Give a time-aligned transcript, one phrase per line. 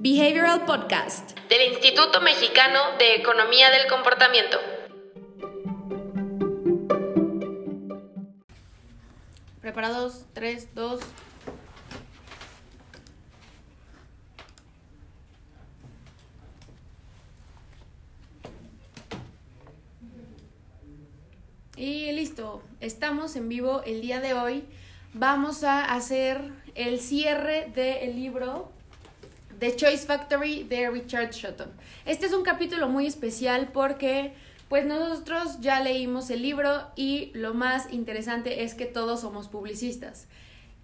[0.00, 4.56] Behavioral Podcast del Instituto Mexicano de Economía del Comportamiento.
[9.60, 11.00] Preparados, 3, 2.
[21.74, 24.64] Y listo, estamos en vivo el día de hoy.
[25.12, 28.77] Vamos a hacer el cierre del libro
[29.58, 31.70] The Choice Factory de Richard Shotton.
[32.06, 34.32] Este es un capítulo muy especial porque
[34.68, 40.28] pues nosotros ya leímos el libro y lo más interesante es que todos somos publicistas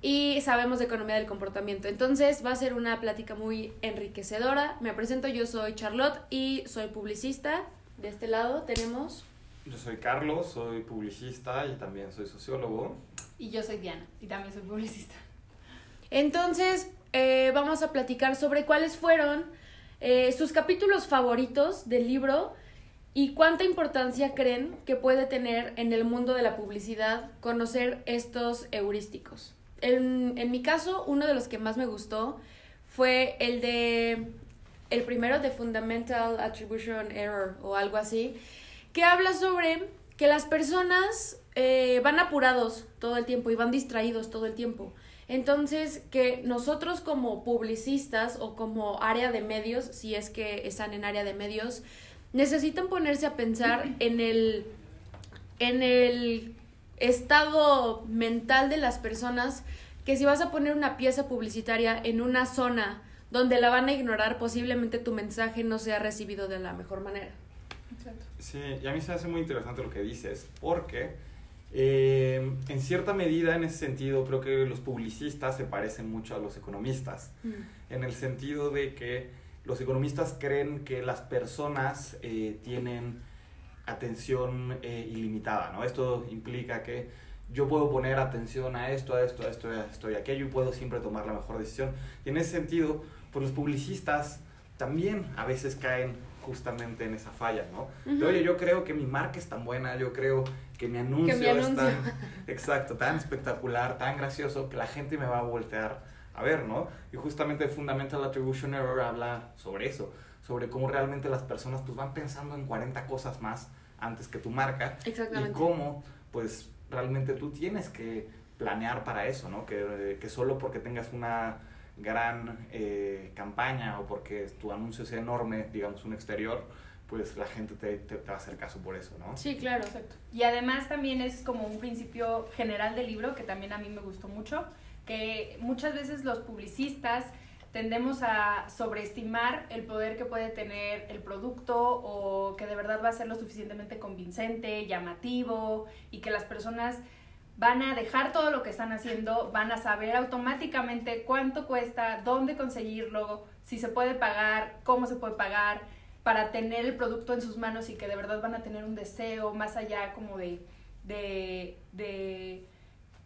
[0.02, 1.86] y sabemos de economía del comportamiento.
[1.86, 4.76] Entonces va a ser una plática muy enriquecedora.
[4.80, 7.64] Me presento, yo soy Charlotte y soy publicista.
[7.98, 9.24] De este lado tenemos...
[9.66, 12.96] Yo soy Carlos, soy publicista y también soy sociólogo.
[13.38, 15.14] Y yo soy Diana y también soy publicista.
[16.10, 19.44] Entonces, eh, vamos a platicar sobre cuáles fueron
[20.00, 22.52] eh, sus capítulos favoritos del libro
[23.14, 28.66] y cuánta importancia creen que puede tener en el mundo de la publicidad conocer estos
[28.72, 29.54] heurísticos.
[29.80, 32.40] En, en mi caso, uno de los que más me gustó
[32.88, 34.32] fue el de
[34.90, 38.36] el primero de Fundamental Attribution Error o algo así,
[38.92, 44.30] que habla sobre que las personas eh, van apurados todo el tiempo y van distraídos
[44.30, 44.92] todo el tiempo.
[45.28, 51.04] Entonces, que nosotros como publicistas o como área de medios, si es que están en
[51.04, 51.82] área de medios,
[52.32, 54.66] necesitan ponerse a pensar en el,
[55.58, 56.54] en el
[56.98, 59.62] estado mental de las personas,
[60.04, 63.92] que si vas a poner una pieza publicitaria en una zona donde la van a
[63.92, 67.30] ignorar, posiblemente tu mensaje no sea recibido de la mejor manera.
[68.38, 71.16] Sí, y a mí se me hace muy interesante lo que dices, porque
[71.74, 76.38] eh, en cierta medida, en ese sentido, creo que los publicistas se parecen mucho a
[76.38, 77.52] los economistas, Mm.
[77.90, 79.30] en el sentido de que
[79.64, 83.20] los economistas creen que las personas eh, tienen
[83.86, 85.84] atención eh, ilimitada, ¿no?
[85.84, 87.08] Esto implica que
[87.52, 90.48] yo puedo poner atención a esto, a esto, a esto, a esto y aquello y
[90.48, 91.90] puedo siempre tomar la mejor decisión.
[92.24, 93.02] Y en ese sentido,
[93.32, 94.40] pues los publicistas
[94.78, 97.88] también a veces caen justamente en esa falla, ¿no?
[98.04, 98.24] De.
[98.24, 100.44] Oye, yo creo que mi marca es tan buena, yo creo
[100.78, 101.72] que mi anuncio, mi anuncio.
[101.72, 102.12] es tan,
[102.46, 106.88] exacto, tan espectacular, tan gracioso, que la gente me va a voltear a ver, ¿no?
[107.12, 110.12] Y justamente Fundamental Attribution Error habla sobre eso,
[110.42, 113.68] sobre cómo realmente las personas pues van pensando en 40 cosas más
[113.98, 115.52] antes que tu marca y Exactamente.
[115.52, 118.28] cómo pues realmente tú tienes que
[118.58, 119.64] planear para eso, ¿no?
[119.64, 121.58] Que, que solo porque tengas una
[121.96, 126.64] gran eh, campaña o porque tu anuncio sea enorme, digamos un exterior,
[127.06, 129.36] pues la gente te, te- te va a hacer caso por eso, ¿no?
[129.36, 129.84] Sí, claro.
[129.84, 130.16] Exacto.
[130.32, 134.00] Y además también es como un principio general del libro que también a mí me
[134.00, 134.64] gustó mucho,
[135.06, 137.26] que muchas veces los publicistas
[137.72, 143.08] tendemos a sobreestimar el poder que puede tener el producto o que de verdad va
[143.08, 146.98] a ser lo suficientemente convincente, llamativo y que las personas
[147.56, 152.56] van a dejar todo lo que están haciendo, van a saber automáticamente cuánto cuesta, dónde
[152.56, 155.82] conseguirlo, si se puede pagar, cómo se puede pagar,
[156.22, 158.94] para tener el producto en sus manos y que de verdad van a tener un
[158.94, 160.66] deseo más allá como de,
[161.04, 162.66] de, de,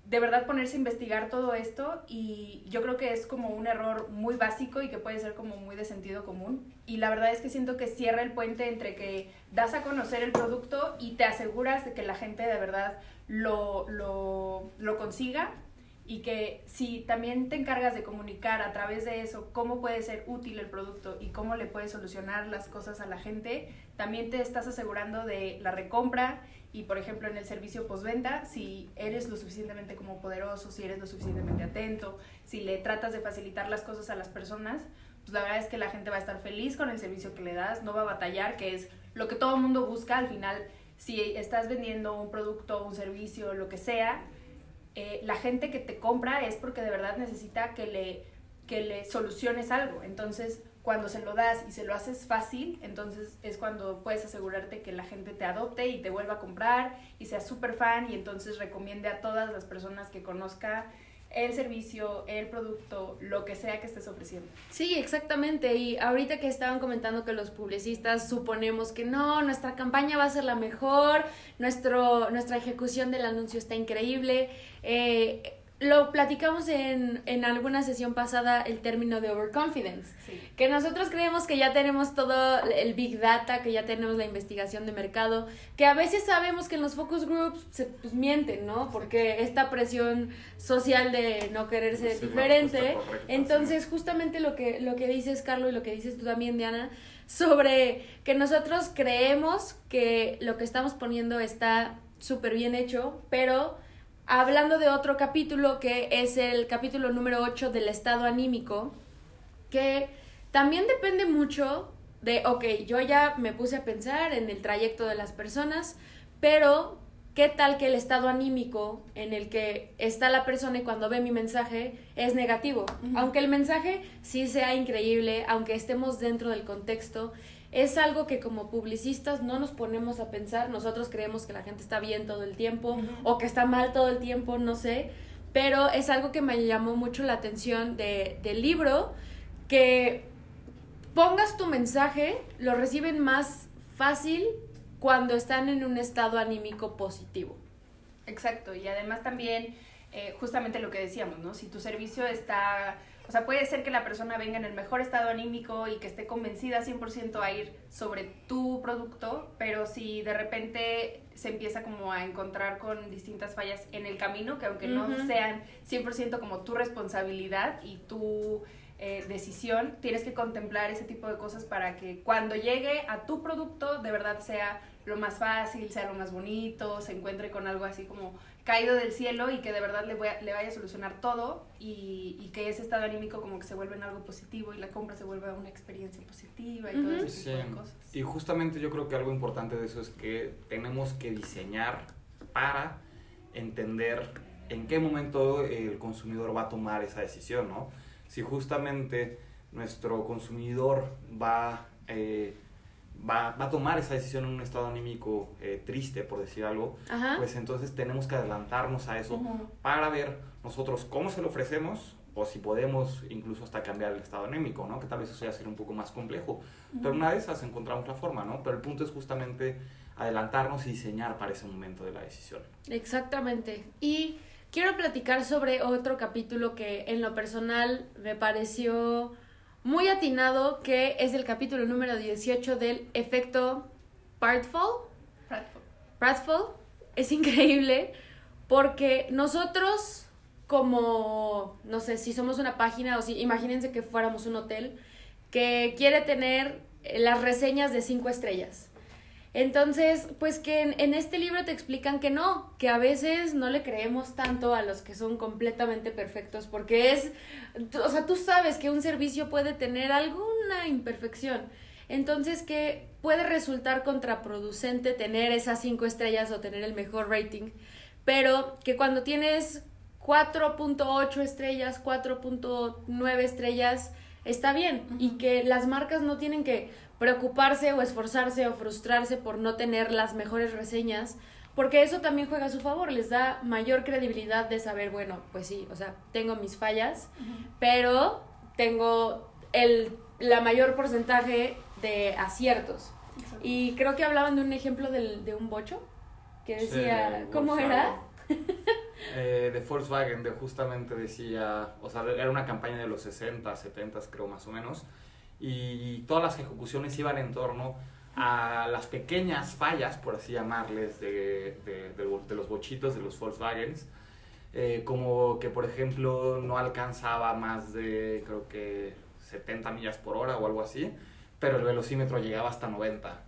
[0.08, 4.08] de verdad ponerse a investigar todo esto y yo creo que es como un error
[4.08, 6.72] muy básico y que puede ser como muy de sentido común.
[6.86, 10.22] Y la verdad es que siento que cierra el puente entre que das a conocer
[10.22, 12.98] el producto y te aseguras de que la gente de verdad
[13.28, 15.52] lo, lo, lo consiga
[16.06, 20.24] y que si también te encargas de comunicar a través de eso cómo puede ser
[20.26, 23.68] útil el producto y cómo le puedes solucionar las cosas a la gente,
[23.98, 26.41] también te estás asegurando de la recompra
[26.78, 31.00] y por ejemplo en el servicio postventa, si eres lo suficientemente como poderoso, si eres
[31.00, 34.84] lo suficientemente atento, si le tratas de facilitar las cosas a las personas,
[35.22, 37.43] pues la verdad es que la gente va a estar feliz con el servicio que
[37.43, 40.28] le das, no va a batallar, que es lo que todo el mundo busca al
[40.28, 40.69] final.
[40.99, 44.22] Si estás vendiendo un producto, un servicio, lo que sea,
[44.95, 48.24] eh, la gente que te compra es porque de verdad necesita que le,
[48.69, 50.04] que le soluciones algo.
[50.04, 54.80] Entonces, cuando se lo das y se lo haces fácil, entonces es cuando puedes asegurarte
[54.80, 58.14] que la gente te adopte y te vuelva a comprar y sea súper fan y
[58.14, 60.90] entonces recomiende a todas las personas que conozca
[61.28, 64.48] el servicio, el producto, lo que sea que estés ofreciendo.
[64.70, 65.74] Sí, exactamente.
[65.74, 70.30] Y ahorita que estaban comentando que los publicistas suponemos que no, nuestra campaña va a
[70.30, 71.22] ser la mejor,
[71.58, 74.48] nuestro, nuestra ejecución del anuncio está increíble.
[74.82, 80.41] eh, lo platicamos en, en alguna sesión pasada el término de overconfidence, Sí.
[80.57, 84.86] que nosotros creemos que ya tenemos todo el big data, que ya tenemos la investigación
[84.86, 85.47] de mercado,
[85.77, 88.91] que a veces sabemos que en los focus groups se pues, mienten, ¿no?
[88.91, 92.95] Porque esta presión social de no querer ser Sí, diferente.
[92.95, 96.59] correcta, Entonces, justamente lo que, lo que dices, Carlos, y lo que dices tú también,
[96.59, 96.91] Diana,
[97.28, 103.78] sobre que nosotros creemos que lo que estamos poniendo está súper bien hecho, pero
[104.28, 108.92] hablando de otro capítulo que es el capítulo número 8 del estado anímico,
[109.71, 110.09] que
[110.51, 111.91] también depende mucho
[112.21, 115.97] de, ok, yo ya me puse a pensar en el trayecto de las personas,
[116.41, 116.98] pero
[117.34, 121.21] ¿qué tal que el estado anímico en el que está la persona y cuando ve
[121.21, 122.84] mi mensaje es negativo?
[123.16, 127.33] Aunque el mensaje sí sea increíble, aunque estemos dentro del contexto,
[127.70, 131.82] es algo que como publicistas no nos ponemos a pensar, nosotros creemos que la gente
[131.82, 135.10] está bien todo el tiempo o que está mal todo el tiempo, no sé,
[135.53, 139.12] pero es algo que me llamó mucho la atención de, del libro,
[139.66, 140.24] que
[141.15, 144.47] pongas tu mensaje, lo reciben más fácil
[144.98, 147.56] cuando están en un estado anímico positivo.
[148.26, 149.74] Exacto, y además también
[150.12, 151.54] eh, justamente lo que decíamos, ¿no?
[151.54, 152.97] Si tu servicio está,
[153.28, 156.07] o sea, puede ser que la persona venga en el mejor estado anímico y que
[156.07, 162.10] esté convencida 100% a ir sobre tu producto, pero si de repente se empieza como
[162.10, 166.75] a encontrar con distintas fallas en el camino, que aunque no sean 100% como tu
[166.75, 168.63] responsabilidad y tu
[168.98, 173.42] eh, decisión, tienes que contemplar ese tipo de cosas para que cuando llegue a tu
[173.42, 177.84] producto de verdad sea lo más fácil, sea lo más bonito, se encuentre con algo
[177.84, 180.70] así como caído del cielo y que de verdad le, voy a- le vaya a
[180.70, 184.74] solucionar todo y, y que ese estado anímico como que se vuelve en algo positivo
[184.74, 187.24] y la compra se vuelve una experiencia positiva y todo Ujú.
[187.24, 187.97] ese Sí, tipo de cosas.
[188.15, 192.09] y justamente yo creo que algo importante de eso es que tenemos que diseñar
[192.53, 192.98] para
[193.54, 194.28] entender
[194.68, 197.88] en qué momento el consumidor va a tomar esa decisión, ¿no?
[198.26, 199.38] Si justamente
[199.72, 201.06] nuestro consumidor
[201.41, 202.54] va, eh,
[203.28, 206.97] va, va a tomar esa decisión en un estado anímico eh, triste, por decir algo,
[207.10, 207.36] Ajá.
[207.38, 209.41] pues entonces tenemos que adelantarnos a eso
[209.82, 214.44] para ver nosotros cómo se lo ofrecemos o si podemos incluso hasta cambiar el estado
[214.44, 215.00] anémico, ¿no?
[215.00, 216.60] Que tal vez eso ya sería un poco más complejo.
[217.03, 218.62] Pero una de esas encontramos la forma, ¿no?
[218.62, 219.80] Pero el punto es justamente
[220.16, 222.62] adelantarnos y diseñar para ese momento de la decisión.
[222.88, 223.84] Exactamente.
[224.00, 224.38] Y
[224.71, 229.32] quiero platicar sobre otro capítulo que en lo personal me pareció
[229.88, 233.88] muy atinado, que es el capítulo número 18 del efecto
[234.38, 235.06] Pratfall.
[235.48, 235.82] Pratfall.
[236.18, 236.64] Pratfall
[237.16, 238.12] es increíble
[238.68, 240.26] porque nosotros
[240.66, 244.98] como, no sé, si somos una página o si imagínense que fuéramos un hotel
[245.50, 246.82] que quiere tener
[247.16, 248.90] las reseñas de cinco estrellas.
[249.54, 253.83] Entonces, pues que en, este libro te explican que no, que a veces no le
[253.83, 257.33] creemos tanto a los que son completamente perfectos, porque es,
[258.04, 261.62] o sea, tú sabes que un servicio puede tener alguna imperfección.
[262.09, 267.71] Entonces, que puede resultar contraproducente tener esas cinco estrellas o tener el mejor rating,
[268.25, 269.83] pero que cuando tienes
[270.21, 274.12] 4.8 estrellas, 4.9 estrellas,
[274.49, 275.06] está bien.
[275.18, 280.12] Y que las marcas no tienen que preocuparse o esforzarse o frustrarse por no tener
[280.12, 281.37] las mejores reseñas,
[281.75, 285.66] porque eso también juega a su favor, les da mayor credibilidad de saber, bueno, pues
[285.66, 287.28] sí, o sea, tengo mis fallas,
[287.78, 288.42] pero
[288.76, 293.12] tengo el la mayor porcentaje de aciertos.
[293.62, 296.00] Y creo que hablaban de un ejemplo del, de un bocho
[296.64, 298.16] que decía, Sí, ¿cómo era?
[299.35, 304.21] Eh, de Volkswagen, de justamente decía, o sea, era una campaña de los 60, 70
[304.31, 305.05] creo más o menos,
[305.61, 307.97] y todas las ejecuciones iban en torno
[308.37, 313.38] a las pequeñas fallas, por así llamarles, de, de, de- de los bochitos, de los
[313.38, 314.07] Volkswagens,
[314.75, 320.57] eh, como que por ejemplo no alcanzaba más de creo que 70 millas por hora
[320.59, 321.11] o algo así,
[321.59, 323.41] pero el velocímetro llegaba hasta 90,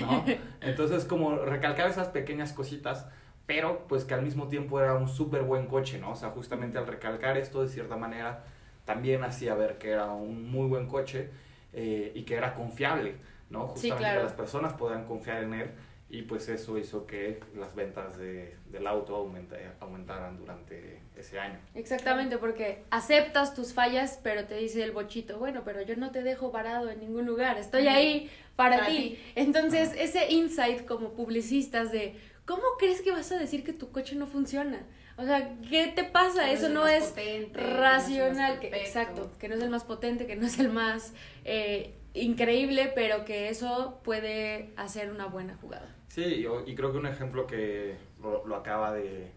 [0.00, 0.24] ¿no?
[0.60, 3.06] Entonces como recalcaba esas pequeñas cositas,
[3.46, 6.12] pero pues que al mismo tiempo era un súper buen coche, ¿no?
[6.12, 8.44] O sea, justamente al recalcar esto de cierta manera
[8.84, 11.30] también hacía ver que era un muy buen coche
[11.72, 13.16] eh, y que era confiable,
[13.50, 13.66] ¿no?
[13.76, 14.20] Sí, Justamente claro.
[14.20, 15.70] que las personas podían confiar en él
[16.08, 21.58] y pues eso hizo que las ventas de, del auto aumenta- aumentaran durante ese año.
[21.74, 26.22] Exactamente, porque aceptas tus fallas, pero te dice el bochito, bueno, pero yo no te
[26.22, 28.96] dejo varado en ningún lugar, estoy ahí para, Para ti.
[28.96, 29.18] ti.
[29.34, 32.14] Entonces, ese insight como publicistas de,
[32.46, 34.80] ¿cómo crees que vas a decir que tu coche no funciona?
[35.18, 36.44] O sea, ¿qué te pasa?
[36.44, 39.70] Que Eso no es potente, que no es racional, que, exacto, que no es el
[39.70, 41.12] más potente, que no es el más
[41.44, 45.94] eh, increíble, pero que eso puede hacer una buena jugada.
[46.08, 49.30] Sí, yo- y creo que un ejemplo que lo, lo acaba de,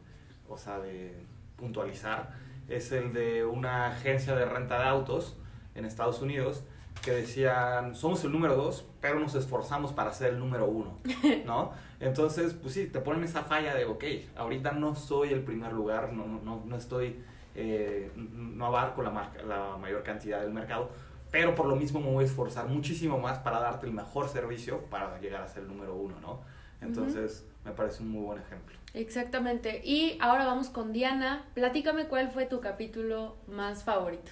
[0.49, 1.13] o sea, de
[1.57, 2.29] puntualizar
[2.67, 5.35] es el de una agencia de renta de autos
[5.75, 6.63] en Estados Unidos
[7.03, 10.97] que decían, somos el número dos, pero nos esforzamos para ser el número uno,
[11.45, 11.71] ¿no?
[11.99, 14.03] Entonces, pues sí, te ponen esa falla de, ok,
[14.35, 17.21] ahorita no soy el primer lugar, no, no, no estoy,
[17.55, 20.89] eh, no abarco la, marca, la mayor cantidad del mercado,
[21.29, 24.79] pero por lo mismo me voy a esforzar muchísimo más para darte el mejor servicio
[24.85, 26.41] para llegar a ser el número uno, ¿no?
[26.81, 28.77] Entonces, me parece un muy buen ejemplo.
[28.93, 29.81] Exactamente.
[29.83, 31.45] Y ahora vamos con Diana.
[31.53, 34.31] Platícame cuál fue tu capítulo más favorito.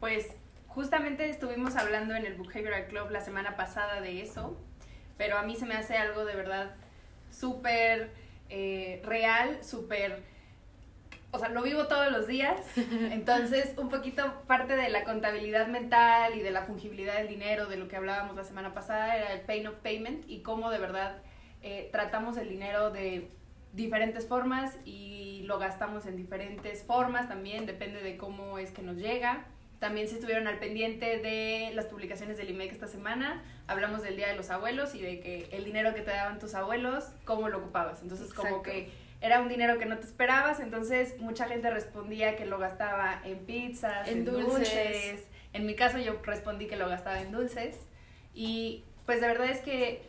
[0.00, 0.26] Pues
[0.68, 4.56] justamente estuvimos hablando en el Behavioral Club la semana pasada de eso,
[5.16, 6.74] pero a mí se me hace algo de verdad
[7.32, 8.10] súper
[8.48, 10.22] eh, real, súper...
[11.34, 16.36] O sea, lo vivo todos los días, entonces un poquito parte de la contabilidad mental
[16.36, 19.40] y de la fungibilidad del dinero, de lo que hablábamos la semana pasada, era el
[19.40, 21.22] pain of payment y cómo de verdad
[21.62, 23.30] eh, tratamos el dinero de
[23.72, 28.96] diferentes formas y lo gastamos en diferentes formas también, depende de cómo es que nos
[28.96, 29.46] llega.
[29.82, 34.28] También si estuvieron al pendiente de las publicaciones del IMEC esta semana, hablamos del Día
[34.28, 37.58] de los Abuelos y de que el dinero que te daban tus abuelos, cómo lo
[37.58, 38.00] ocupabas.
[38.00, 42.46] Entonces como que era un dinero que no te esperabas, entonces mucha gente respondía que
[42.46, 45.24] lo gastaba en pizzas, en, dulces.
[45.52, 47.76] En mi caso yo respondí que lo gastaba en dulces
[48.34, 50.02] y pues de verdad es que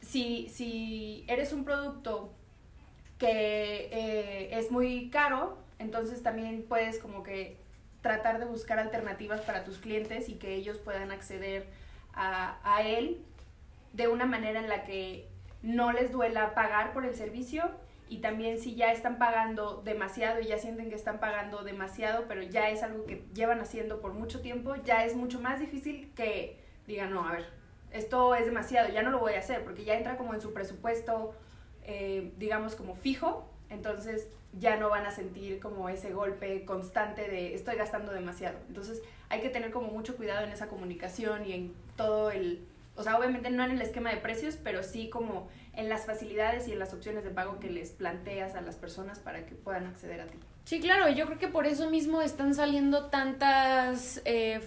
[0.00, 2.32] si, si eres un producto
[3.18, 7.56] que eh, es muy caro, entonces también puedes como que
[8.02, 11.66] tratar de buscar alternativas para tus clientes y que ellos puedan acceder
[12.12, 13.22] a, a él
[13.92, 15.28] de una manera en la que
[15.62, 17.70] no les duela pagar por el servicio
[18.08, 22.42] y también si ya están pagando demasiado y ya sienten que están pagando demasiado, pero
[22.42, 26.58] ya es algo que llevan haciendo por mucho tiempo, ya es mucho más difícil que
[26.86, 27.46] digan, no, a ver,
[27.90, 30.54] esto es demasiado, ya no lo voy a hacer, porque ya entra como en su
[30.54, 31.34] presupuesto,
[31.82, 34.28] eh, digamos, como fijo, entonces
[34.58, 38.58] ya no van a sentir como ese golpe constante de estoy gastando demasiado.
[38.68, 42.64] Entonces hay que tener como mucho cuidado en esa comunicación y en todo el,
[42.96, 46.66] o sea, obviamente no en el esquema de precios, pero sí como en las facilidades
[46.66, 49.86] y en las opciones de pago que les planteas a las personas para que puedan
[49.86, 50.38] acceder a ti.
[50.64, 54.60] Sí, claro, yo creo que por eso mismo están saliendo tantas eh,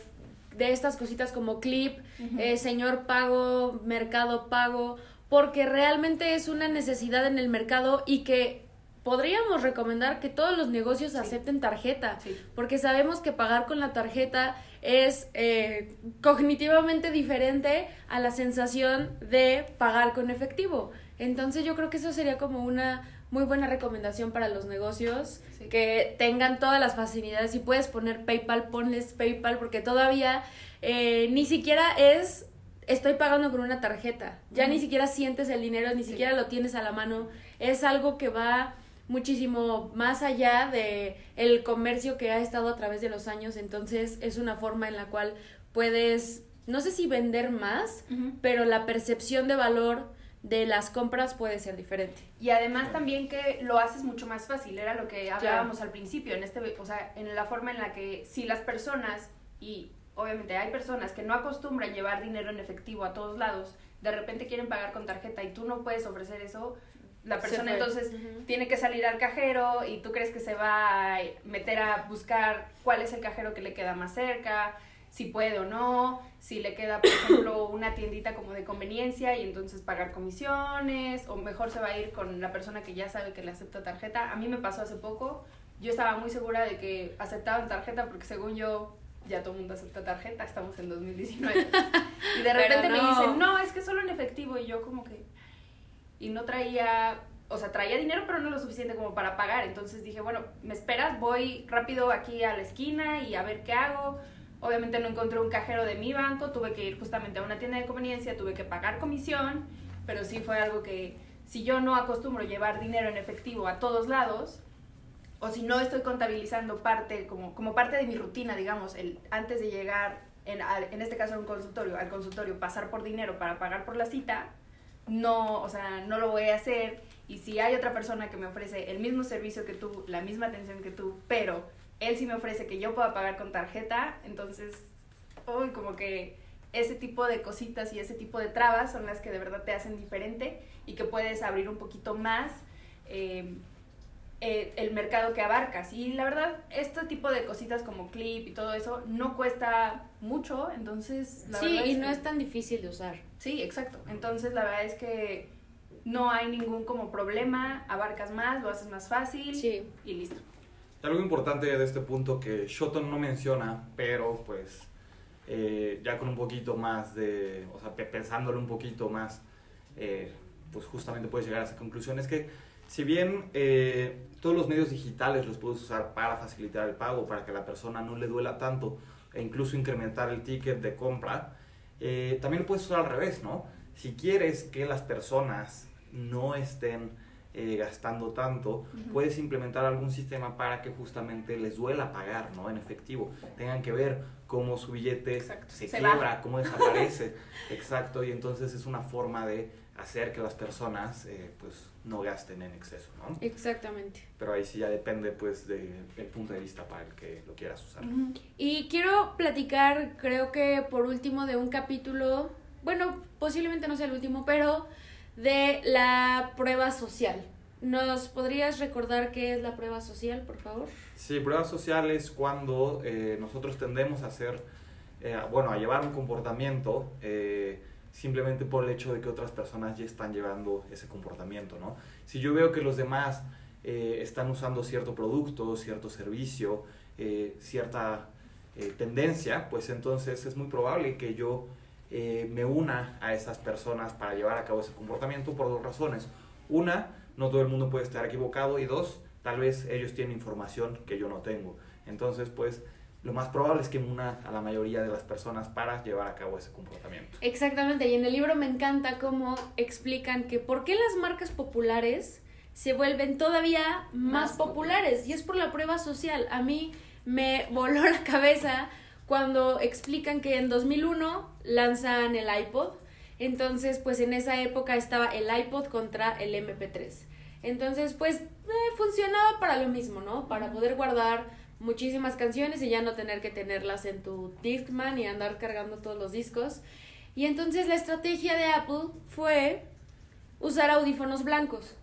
[0.55, 1.99] de estas cositas como clip,
[2.37, 4.97] eh, señor pago, mercado pago,
[5.29, 8.65] porque realmente es una necesidad en el mercado y que
[9.03, 12.19] podríamos recomendar que todos los negocios acepten tarjeta,
[12.55, 19.65] porque sabemos que pagar con la tarjeta es eh, cognitivamente diferente a la sensación de
[19.77, 20.91] pagar con efectivo.
[21.17, 26.15] Entonces yo creo que eso sería como una muy buena recomendación para los negocios, que
[26.19, 27.51] tengan todas las facilidades.
[27.51, 30.43] Si puedes poner PayPal, ponles PayPal, porque todavía
[30.81, 32.45] eh, ni siquiera es
[32.87, 34.39] estoy pagando con una tarjeta.
[34.51, 37.29] Ya ni siquiera sientes el dinero, ni siquiera lo tienes a la mano.
[37.59, 38.75] Es algo que va
[39.11, 44.17] muchísimo más allá de el comercio que ha estado a través de los años, entonces
[44.21, 45.33] es una forma en la cual
[45.73, 48.05] puedes no sé si vender más,
[48.41, 50.07] pero la percepción de valor
[50.43, 52.21] de las compras puede ser diferente.
[52.39, 56.33] Y además también que lo haces mucho más fácil, era lo que hablábamos al principio,
[56.33, 60.57] en este, o sea, en la forma en la que si las personas y obviamente
[60.57, 64.67] hay personas que no acostumbran llevar dinero en efectivo a todos lados, de repente quieren
[64.67, 66.77] pagar con tarjeta y tú no puedes ofrecer eso,
[67.23, 68.11] la persona entonces
[68.47, 72.69] tiene que salir al cajero y tú crees que se va a meter a buscar
[72.83, 74.75] cuál es el cajero que le queda más cerca,
[75.11, 79.43] si puede o no, si le queda, por ejemplo, una tiendita como de conveniencia y
[79.43, 83.33] entonces pagar comisiones, o mejor se va a ir con la persona que ya sabe
[83.33, 84.31] que le acepta tarjeta.
[84.31, 85.45] A mí me pasó hace poco,
[85.79, 88.97] yo estaba muy segura de que aceptaban tarjeta porque según yo
[89.27, 91.67] ya todo el mundo acepta tarjeta, estamos en 2019.
[92.39, 95.23] y de repente me dicen, no, es que solo en efectivo y yo como que...
[96.21, 97.19] Y no traía
[97.51, 99.65] o sea, traía dinero, pero no lo suficiente como para pagar.
[99.65, 103.73] Entonces dije, bueno, me esperas, voy rápido aquí a la esquina y a ver qué
[103.73, 104.19] hago.
[104.61, 107.77] Obviamente no encontré un cajero de mi banco, tuve que ir justamente a una tienda
[107.77, 109.67] de conveniencia, tuve que pagar comisión,
[110.05, 114.07] pero sí fue algo que si yo no acostumbro llevar dinero en efectivo a todos
[114.07, 114.63] lados,
[115.39, 119.59] o si no estoy contabilizando parte, como, como parte de mi rutina, digamos, el, antes
[119.59, 123.57] de llegar, en, en este caso a un consultorio, al consultorio, pasar por dinero para
[123.57, 124.51] pagar por la cita,
[125.11, 127.01] no, o sea, no lo voy a hacer.
[127.27, 130.47] Y si hay otra persona que me ofrece el mismo servicio que tú, la misma
[130.47, 131.65] atención que tú, pero
[131.99, 134.73] él sí me ofrece que yo pueda pagar con tarjeta, entonces,
[135.45, 136.37] uy, como que
[136.71, 139.73] ese tipo de cositas y ese tipo de trabas son las que de verdad te
[139.73, 142.53] hacen diferente y que puedes abrir un poquito más
[143.07, 143.53] eh,
[144.43, 145.93] eh, el mercado que abarcas.
[145.93, 150.71] Y la verdad, este tipo de cositas como clip y todo eso no cuesta mucho,
[150.71, 151.45] entonces...
[151.49, 153.17] La sí, y no es tan difícil de usar.
[153.37, 153.99] Sí, exacto.
[154.09, 155.49] Entonces la verdad es que
[156.05, 159.55] no hay ningún como problema, abarcas más, lo haces más fácil
[160.05, 160.37] y listo.
[161.03, 164.87] Algo importante de este punto que Shoton no menciona, pero pues
[165.47, 169.41] eh, ya con un poquito más de, o sea, pensándolo un poquito más,
[169.97, 170.31] eh,
[170.71, 172.49] pues justamente puedes llegar a esa conclusión, es que
[172.91, 177.45] si bien eh, todos los medios digitales los puedes usar para facilitar el pago, para
[177.45, 178.97] que la persona no le duela tanto
[179.33, 181.55] e incluso incrementar el ticket de compra,
[182.41, 183.65] también lo puedes usar al revés, ¿no?
[183.95, 187.11] Si quieres que las personas no estén
[187.53, 192.69] eh, gastando tanto, puedes implementar algún sistema para que justamente les duela pagar, ¿no?
[192.69, 193.31] En efectivo.
[193.55, 197.35] Tengan que ver cómo su billete se, quiebra, cómo desaparece.
[197.69, 202.61] Exacto, y entonces es una forma de hacer que las personas eh, pues no gasten
[202.61, 203.37] en exceso, ¿no?
[203.41, 204.23] Exactamente.
[204.39, 207.83] Pero ahí sí ya depende pues del punto de vista para el que lo quieras
[207.85, 208.03] usar.
[208.57, 212.51] Y quiero platicar, creo que por último, de un capítulo,
[212.83, 214.87] bueno, posiblemente no sea el último, pero
[215.35, 217.43] de la prueba social.
[217.81, 220.87] ¿Nos podrías recordar qué es la prueba social, por favor?
[221.15, 224.61] Sí, prueba social es cuando eh, nosotros tendemos a hacer,
[225.21, 227.11] eh, bueno, a llevar un comportamiento
[228.11, 231.95] simplemente por el hecho de que otras personas ya están llevando ese comportamiento, ¿no?
[232.25, 233.43] Si yo veo que los demás
[233.83, 236.83] están usando cierto producto, cierto servicio,
[237.59, 238.29] cierta
[238.97, 241.67] tendencia, pues entonces es muy probable que yo
[242.13, 246.27] eh, me una a esas personas para llevar a cabo ese comportamiento por dos razones.
[246.67, 250.99] Una, no todo el mundo puede estar equivocado y dos, tal vez ellos tienen información
[251.05, 251.77] que yo no tengo.
[252.05, 252.83] Entonces, pues,
[253.23, 256.35] lo más probable es que una a la mayoría de las personas para llevar a
[256.35, 257.37] cabo ese comportamiento.
[257.41, 262.41] Exactamente, y en el libro me encanta cómo explican que por qué las marcas populares
[262.73, 266.47] se vuelven todavía más, populares y es por la prueba social.
[266.49, 266.93] A mí
[267.25, 268.89] me voló la cabeza
[269.27, 272.93] cuando explican que en 2001 lanzan el iPod.
[273.37, 277.25] Entonces, pues en esa época estaba el iPod contra el MP3.
[277.63, 280.47] Entonces, pues eh, funcionaba para lo mismo, ¿no?
[280.47, 285.27] Para poder guardar muchísimas canciones y ya no tener que tenerlas en tu Discman y
[285.27, 286.81] andar cargando todos los discos.
[287.35, 289.83] Y entonces la estrategia de Apple fue
[290.59, 291.95] usar audífonos blancos.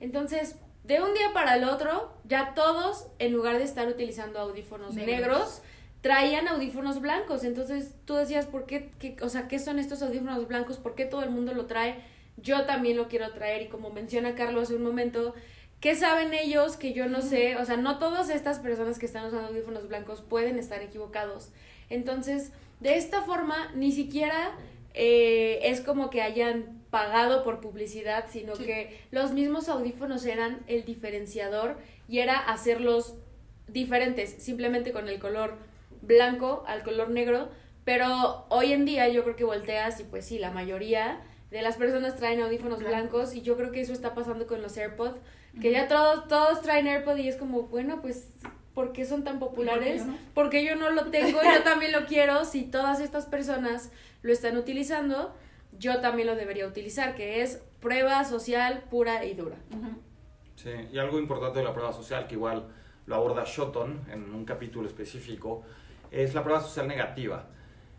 [0.00, 4.94] Entonces, de un día para el otro, ya todos, en lugar de estar utilizando audífonos
[4.94, 5.62] negros
[6.00, 7.42] traían audífonos blancos.
[7.42, 10.78] Entonces tú decías, ¿por qué, qué, o sea, qué son estos audífonos blancos?
[10.78, 11.96] ¿Por qué todo el mundo lo trae?
[12.36, 15.34] Yo también lo quiero traer y como menciona Carlos hace un momento,
[15.80, 17.56] ¿qué saben ellos que yo no sé?
[17.56, 21.50] O sea, no todas estas personas que están usando audífonos blancos pueden estar equivocados.
[21.90, 24.56] Entonces, de esta forma, ni siquiera
[24.94, 30.84] eh, es como que hayan pagado por publicidad, sino que los mismos audífonos eran el
[30.84, 31.76] diferenciador
[32.08, 33.14] y era hacerlos
[33.68, 35.58] diferentes, simplemente con el color
[36.02, 37.50] blanco al color negro,
[37.84, 41.76] pero hoy en día yo creo que volteas y pues sí, la mayoría de las
[41.76, 45.18] personas traen audífonos blancos y yo creo que eso está pasando con los AirPods,
[45.60, 48.28] que ya todos, todos traen AirPods y es como, bueno, pues,
[48.74, 50.02] ¿por qué son tan populares?
[50.34, 52.44] Porque yo no lo tengo yo también lo quiero.
[52.44, 53.90] Si todas estas personas
[54.22, 55.34] lo están utilizando,
[55.78, 59.56] yo también lo debería utilizar, que es prueba social pura y dura.
[60.56, 62.66] Sí, y algo importante de la prueba social, que igual
[63.06, 65.62] lo aborda Shoton en un capítulo específico,
[66.10, 67.48] es la prueba social negativa.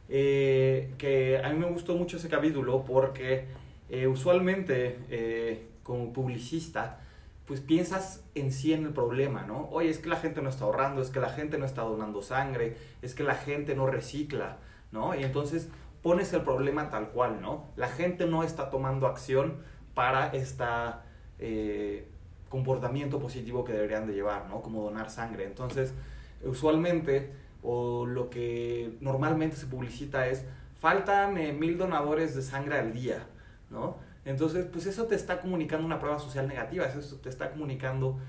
[0.10, 3.46] Eh, que a mí me gustó mucho ese capítulo porque
[3.90, 7.02] eh, usualmente eh, como publicista
[7.48, 9.70] pues piensas en sí en el problema, ¿no?
[9.72, 12.22] Oye, es que la gente no está ahorrando, es que la gente no está donando
[12.22, 14.58] sangre, es que la gente no recicla,
[14.92, 15.16] ¿no?
[15.16, 15.70] Y entonces
[16.04, 17.70] pones el problema tal cual, ¿no?
[17.78, 19.56] La gente no está tomando acción
[19.94, 20.66] para este
[22.50, 24.62] comportamiento positivo que deberían de llevar, ¿no?
[24.62, 25.46] Como donar sangre.
[25.46, 25.94] Entonces,
[26.44, 27.32] usualmente
[27.64, 30.46] o lo que normalmente se publicita es,
[30.80, 33.26] faltan eh, mil donadores de sangre al día,
[33.70, 33.98] ¿no?
[34.28, 38.20] Entonces, pues eso te está comunicando una prueba social negativa, eso te está comunicando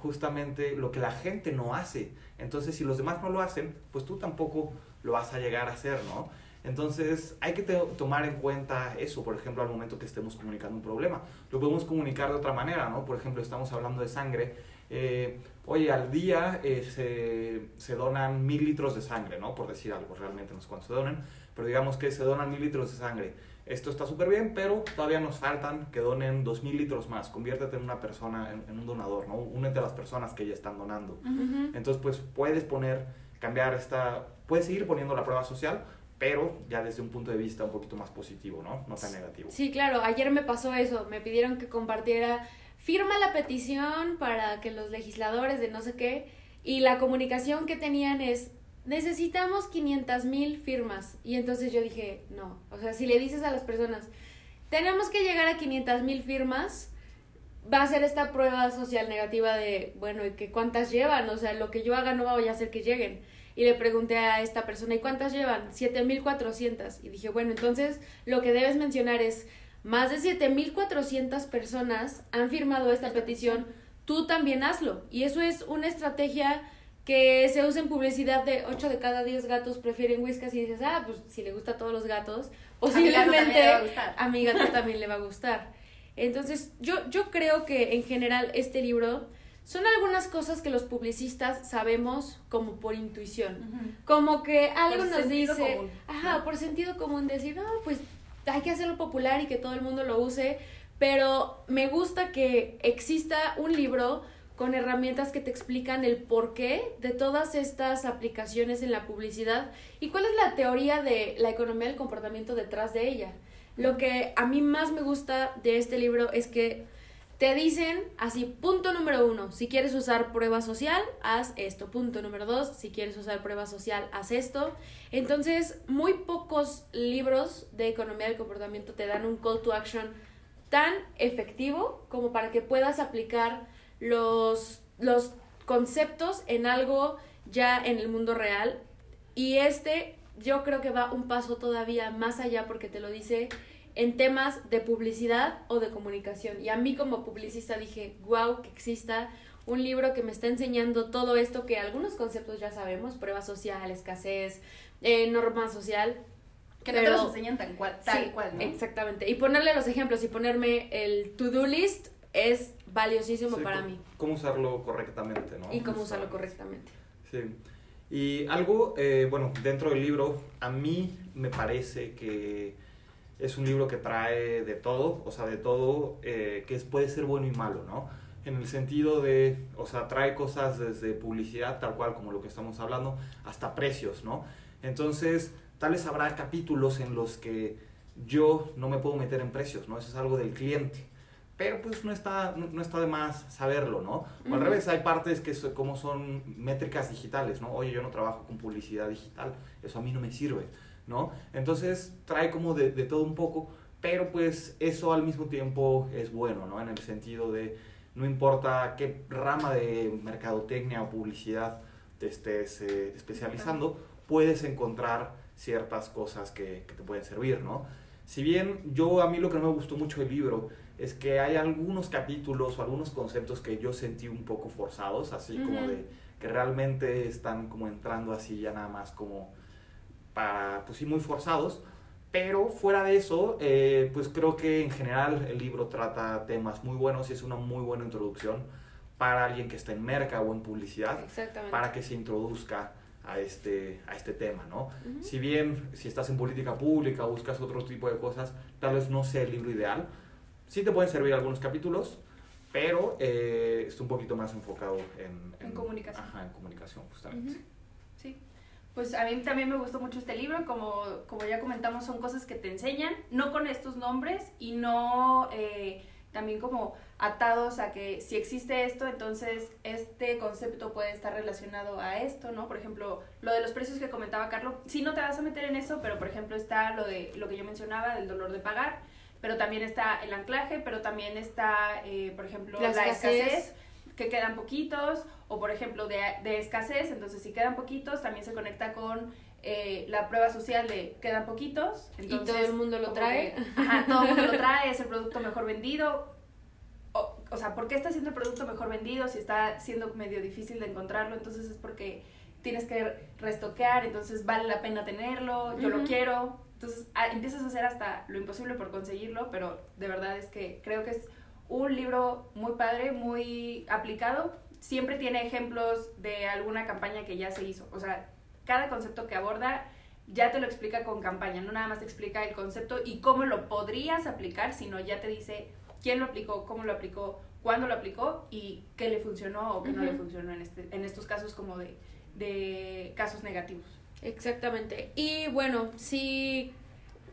[0.00, 2.12] justamente lo que la gente no hace.
[2.38, 5.72] Entonces, si los demás no lo hacen, pues tú tampoco lo vas a llegar a
[5.72, 6.28] hacer, ¿no?
[6.62, 10.82] Entonces, hay que tomar en cuenta eso, por ejemplo, al momento que estemos comunicando un
[10.82, 11.22] problema.
[11.50, 13.04] Lo podemos comunicar de otra manera, ¿no?
[13.04, 14.54] Por ejemplo, estamos hablando de sangre.
[14.90, 19.56] Eh, oye, al día eh, se, se, donan mil litros de sangre, ¿no?
[19.56, 21.24] Por decir algo, realmente no sé cuánto se donan,
[21.56, 23.34] pero digamos que se donan mil litros de sangre.
[23.68, 27.28] Esto está súper bien, pero todavía nos faltan que donen dos mil litros más.
[27.28, 29.34] Conviértete en una persona, en, un donador, ¿no?
[29.34, 31.20] Únete a las personas que ya están donando.
[31.74, 33.06] Entonces, pues puedes poner,
[33.40, 35.84] cambiar esta, puedes seguir poniendo la prueba social,
[36.18, 38.84] pero ya desde un punto de vista un poquito más positivo, ¿no?
[38.88, 39.50] No tan negativo.
[39.50, 44.70] Sí, claro, ayer me pasó eso, me pidieron que compartiera firma la petición para que
[44.70, 46.32] los legisladores de no sé qué,
[46.64, 48.50] y la comunicación que tenían es,
[48.88, 51.18] necesitamos 500 mil firmas.
[51.22, 54.08] Y entonces yo dije, no, o sea, si le dices a las personas,
[54.70, 56.90] tenemos que llegar a 500 mil firmas,
[57.72, 61.28] va a ser esta prueba social negativa de, bueno, ¿y que cuántas llevan?
[61.28, 63.20] O sea, lo que yo haga no voy a hacer que lleguen.
[63.54, 65.70] Y le pregunté a esta persona, ¿y cuántas llevan?
[65.70, 67.00] 7.400.
[67.02, 69.46] Y dije, bueno, entonces lo que debes mencionar es,
[69.82, 73.66] más de 7.400 personas han firmado esta petición,
[74.06, 75.04] tú también hazlo.
[75.10, 76.62] Y eso es una estrategia
[77.08, 80.80] que se usa en publicidad de 8 de cada 10 gatos prefieren whiskas y dices,
[80.84, 83.62] ah, pues si le gusta a todos los gatos, posiblemente
[84.14, 85.72] a mi gato también le va a gustar.
[86.16, 89.26] Entonces, yo, yo creo que en general este libro
[89.64, 93.96] son algunas cosas que los publicistas sabemos como por intuición.
[94.04, 98.00] Como que algo nos dice, ajá, por sentido común decir, no, pues
[98.44, 100.58] hay que hacerlo popular y que todo el mundo lo use,
[100.98, 104.24] pero me gusta que exista un libro
[104.58, 110.08] con herramientas que te explican el porqué de todas estas aplicaciones en la publicidad y
[110.08, 113.32] cuál es la teoría de la economía del comportamiento detrás de ella.
[113.76, 116.86] Lo que a mí más me gusta de este libro es que
[117.38, 121.88] te dicen así, punto número uno, si quieres usar prueba social, haz esto.
[121.92, 124.74] Punto número dos, si quieres usar prueba social, haz esto.
[125.12, 130.12] Entonces, muy pocos libros de economía del comportamiento te dan un call to action
[130.68, 133.68] tan efectivo como para que puedas aplicar
[134.00, 135.32] los, los
[135.64, 137.16] conceptos en algo
[137.50, 138.80] ya en el mundo real.
[139.34, 143.48] Y este yo creo que va un paso todavía más allá porque te lo dice
[143.94, 146.62] en temas de publicidad o de comunicación.
[146.62, 149.30] Y a mí como publicista dije, wow, que exista
[149.66, 153.90] un libro que me está enseñando todo esto que algunos conceptos ya sabemos, prueba social,
[153.90, 154.62] escasez,
[155.02, 156.16] eh, norma social.
[156.84, 158.62] Que no te los enseñan tan cual, tal cual, ¿no?
[158.62, 159.28] Exactamente.
[159.28, 163.98] Y ponerle los ejemplos y ponerme el to-do list es valiosísimo para mí.
[164.16, 165.72] Cómo usarlo correctamente, ¿no?
[165.72, 166.92] Y cómo usarlo correctamente.
[167.30, 167.40] Sí.
[168.10, 172.74] Y algo, eh, bueno, dentro del libro, a mí me parece que
[173.38, 177.24] es un libro que trae de todo, o sea, de todo, eh, que puede ser
[177.24, 178.08] bueno y malo, ¿no?
[178.44, 182.48] En el sentido de, o sea, trae cosas desde publicidad, tal cual como lo que
[182.48, 184.44] estamos hablando, hasta precios, ¿no?
[184.82, 187.76] Entonces, tal vez habrá capítulos en los que
[188.26, 189.98] yo no me puedo meter en precios, ¿no?
[189.98, 191.07] Eso es algo del cliente
[191.58, 194.24] pero pues no está, no, está de más saberlo, ¿no?
[194.48, 197.72] O al revés, hay partes que como son métricas digitales, ¿no?
[197.72, 200.66] Oye, yo no trabajo con publicidad digital, eso a mí no me sirve,
[201.08, 201.32] ¿no?
[201.52, 206.32] Entonces trae como de, de todo un poco, pero pues eso al mismo tiempo es
[206.32, 206.80] bueno, ¿no?
[206.80, 207.76] En el sentido de,
[208.14, 211.80] no importa qué rama de mercadotecnia o publicidad
[212.18, 217.84] te estés eh, especializando, puedes encontrar ciertas cosas que, que te pueden servir, ¿no?
[218.26, 221.38] Si bien yo a mí lo que no me gustó mucho del libro es que
[221.40, 226.06] hay algunos capítulos o algunos conceptos que yo sentí un poco forzados, así como de
[226.40, 229.52] que realmente están como entrando así ya nada más como
[230.34, 231.82] para, pues sí, muy forzados.
[232.30, 236.96] Pero fuera de eso, eh, pues creo que en general el libro trata temas muy
[236.96, 238.64] buenos y es una muy buena introducción
[239.16, 241.18] para alguien que está en merca o en publicidad,
[241.70, 242.92] para que se introduzca
[243.24, 244.90] a este, a este tema, ¿no?
[245.22, 249.10] Si bien si estás en política pública o buscas otro tipo de cosas, tal vez
[249.10, 250.06] no sea el libro ideal,
[250.68, 252.18] sí te pueden servir algunos capítulos,
[252.72, 256.26] pero eh, está un poquito más enfocado en, en, comunicación.
[256.26, 257.60] Ajá, en comunicación, justamente.
[258.16, 258.36] Sí.
[258.94, 262.44] Pues a mí también me gustó mucho este libro, como, como ya comentamos, son cosas
[262.46, 268.20] que te enseñan, no con estos nombres y no eh, también como atados a que
[268.20, 272.68] si existe esto, entonces este concepto puede estar relacionado a esto, ¿no?
[272.68, 275.64] Por ejemplo, lo de los precios que comentaba Carlos, sí no te vas a meter
[275.64, 278.58] en eso, pero por ejemplo está lo de lo que yo mencionaba del dolor de
[278.58, 279.00] pagar
[279.40, 283.74] pero también está el anclaje, pero también está, eh, por ejemplo, la, escasez.
[284.16, 288.52] que quedan poquitos, o por ejemplo, de, de, escasez, entonces si quedan poquitos, también se
[288.52, 292.10] conecta con eh, la prueba social de quedan poquitos.
[292.18, 293.54] Entonces, y todo el mundo lo trae.
[293.76, 296.36] ajá, todo el mundo lo trae, es el producto mejor vendido.
[297.12, 300.40] O, o, sea, ¿por qué está siendo el producto mejor vendido si está siendo medio
[300.40, 301.34] difícil de encontrarlo?
[301.34, 302.22] Entonces es porque
[302.62, 307.66] tienes que restoquear, entonces vale la pena tenerlo, yo lo quiero, entonces ah, empiezas a
[307.66, 311.28] hacer hasta lo imposible por conseguirlo, pero de verdad es que creo que es
[311.68, 314.54] un libro muy padre, muy aplicado.
[314.78, 317.88] Siempre tiene ejemplos de alguna campaña que ya se hizo.
[317.90, 318.30] O sea,
[318.64, 319.90] cada concepto que aborda
[320.28, 323.44] ya te lo explica con campaña, no nada más te explica el concepto y cómo
[323.44, 327.94] lo podrías aplicar, sino ya te dice quién lo aplicó, cómo lo aplicó, cuándo lo
[327.94, 331.54] aplicó y qué le funcionó o qué no le funcionó en, este, en estos casos
[331.54, 331.98] como de,
[332.36, 333.97] de casos negativos.
[334.22, 335.10] Exactamente.
[335.14, 336.72] Y bueno, si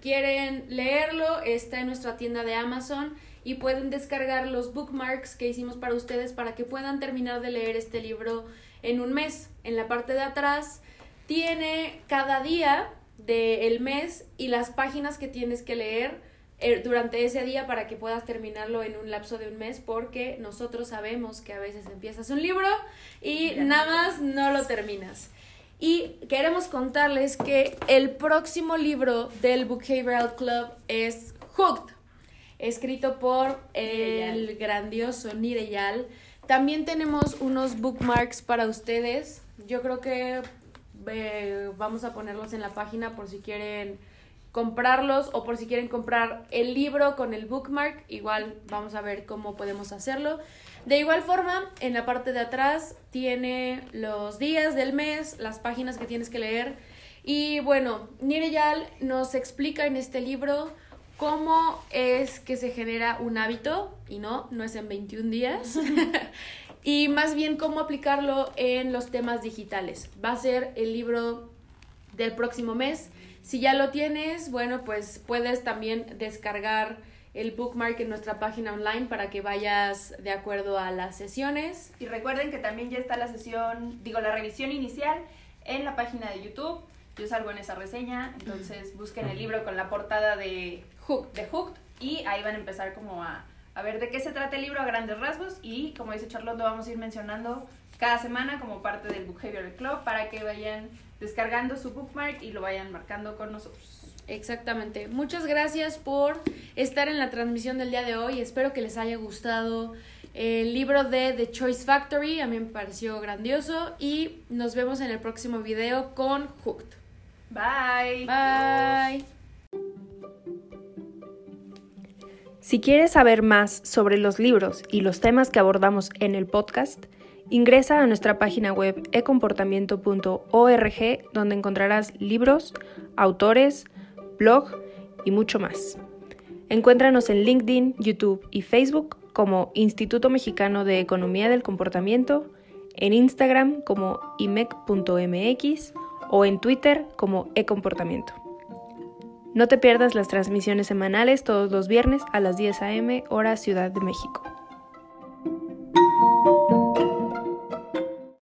[0.02, 5.78] quieren leerlo, está en nuestra tienda de Amazon y pueden descargar los bookmarks que hicimos
[5.78, 8.46] para ustedes para que puedan terminar de leer este libro
[8.82, 9.50] en un mes.
[9.64, 10.82] En la parte de atrás
[11.28, 16.20] tiene cada día del mes y las páginas que tienes que leer
[16.60, 20.38] eh, durante ese día para que puedas terminarlo en un lapso de un mes porque
[20.40, 22.68] nosotros sabemos que a veces empiezas un libro
[23.22, 25.32] y nada más no lo terminas.
[25.80, 31.94] Y queremos contarles que el próximo libro del Behavioral Club es Hooked,
[32.60, 36.08] escrito por el grandioso Nireyal.
[36.48, 39.42] También tenemos unos bookmarks para ustedes.
[39.68, 40.42] Yo creo que
[41.08, 44.00] eh, vamos a ponerlos en la página por si quieren
[44.56, 49.26] comprarlos o por si quieren comprar el libro con el bookmark, igual vamos a ver
[49.26, 50.40] cómo podemos hacerlo.
[50.86, 55.98] De igual forma, en la parte de atrás tiene los días del mes, las páginas
[55.98, 56.76] que tienes que leer.
[57.24, 60.72] Y bueno, Nireyal nos explica en este libro
[61.18, 65.80] cómo es que se genera un hábito, y no, no es en 21 días,
[66.84, 70.10] y más bien cómo aplicarlo en los temas digitales.
[70.24, 71.50] Va a ser el libro
[72.14, 73.10] del próximo mes
[73.46, 76.98] si ya lo tienes, bueno, pues puedes también descargar
[77.36, 81.92] el bookmark en nuestra página online para que vayas de acuerdo a las sesiones.
[82.00, 85.20] Y recuerden que también ya está la sesión, digo, la revisión inicial
[85.66, 86.80] en la página de YouTube.
[87.18, 91.46] Yo salgo en esa reseña, entonces busquen el libro con la portada de Hooked, de
[91.46, 94.64] Hooked y ahí van a empezar como a, a ver de qué se trata el
[94.64, 97.68] libro a grandes rasgos y como dice Charlotte lo vamos a ir mencionando
[97.98, 102.62] cada semana como parte del Behavioral Club para que vayan descargando su bookmark y lo
[102.62, 103.95] vayan marcando con nosotros.
[104.28, 105.08] Exactamente.
[105.08, 106.42] Muchas gracias por
[106.76, 108.42] estar en la transmisión del día de hoy.
[108.42, 109.94] Espero que les haya gustado
[110.34, 112.42] el libro de The Choice Factory.
[112.42, 113.96] A mí me pareció grandioso.
[114.00, 116.88] Y nos vemos en el próximo video con Hooked.
[117.50, 118.26] Bye.
[118.26, 119.26] Bye.
[122.60, 127.06] Si quieres saber más sobre los libros y los temas que abordamos en el podcast,
[127.50, 132.74] Ingresa a nuestra página web ecomportamiento.org donde encontrarás libros,
[133.16, 133.86] autores,
[134.38, 134.70] blog
[135.26, 135.98] y mucho más.
[136.70, 142.48] Encuéntranos en LinkedIn, YouTube y Facebook como Instituto Mexicano de Economía del Comportamiento,
[142.96, 145.94] en Instagram como imec.mx
[146.30, 148.34] o en Twitter como ecomportamiento.
[149.54, 153.24] No te pierdas las transmisiones semanales todos los viernes a las 10 a.m.
[153.30, 154.44] hora Ciudad de México.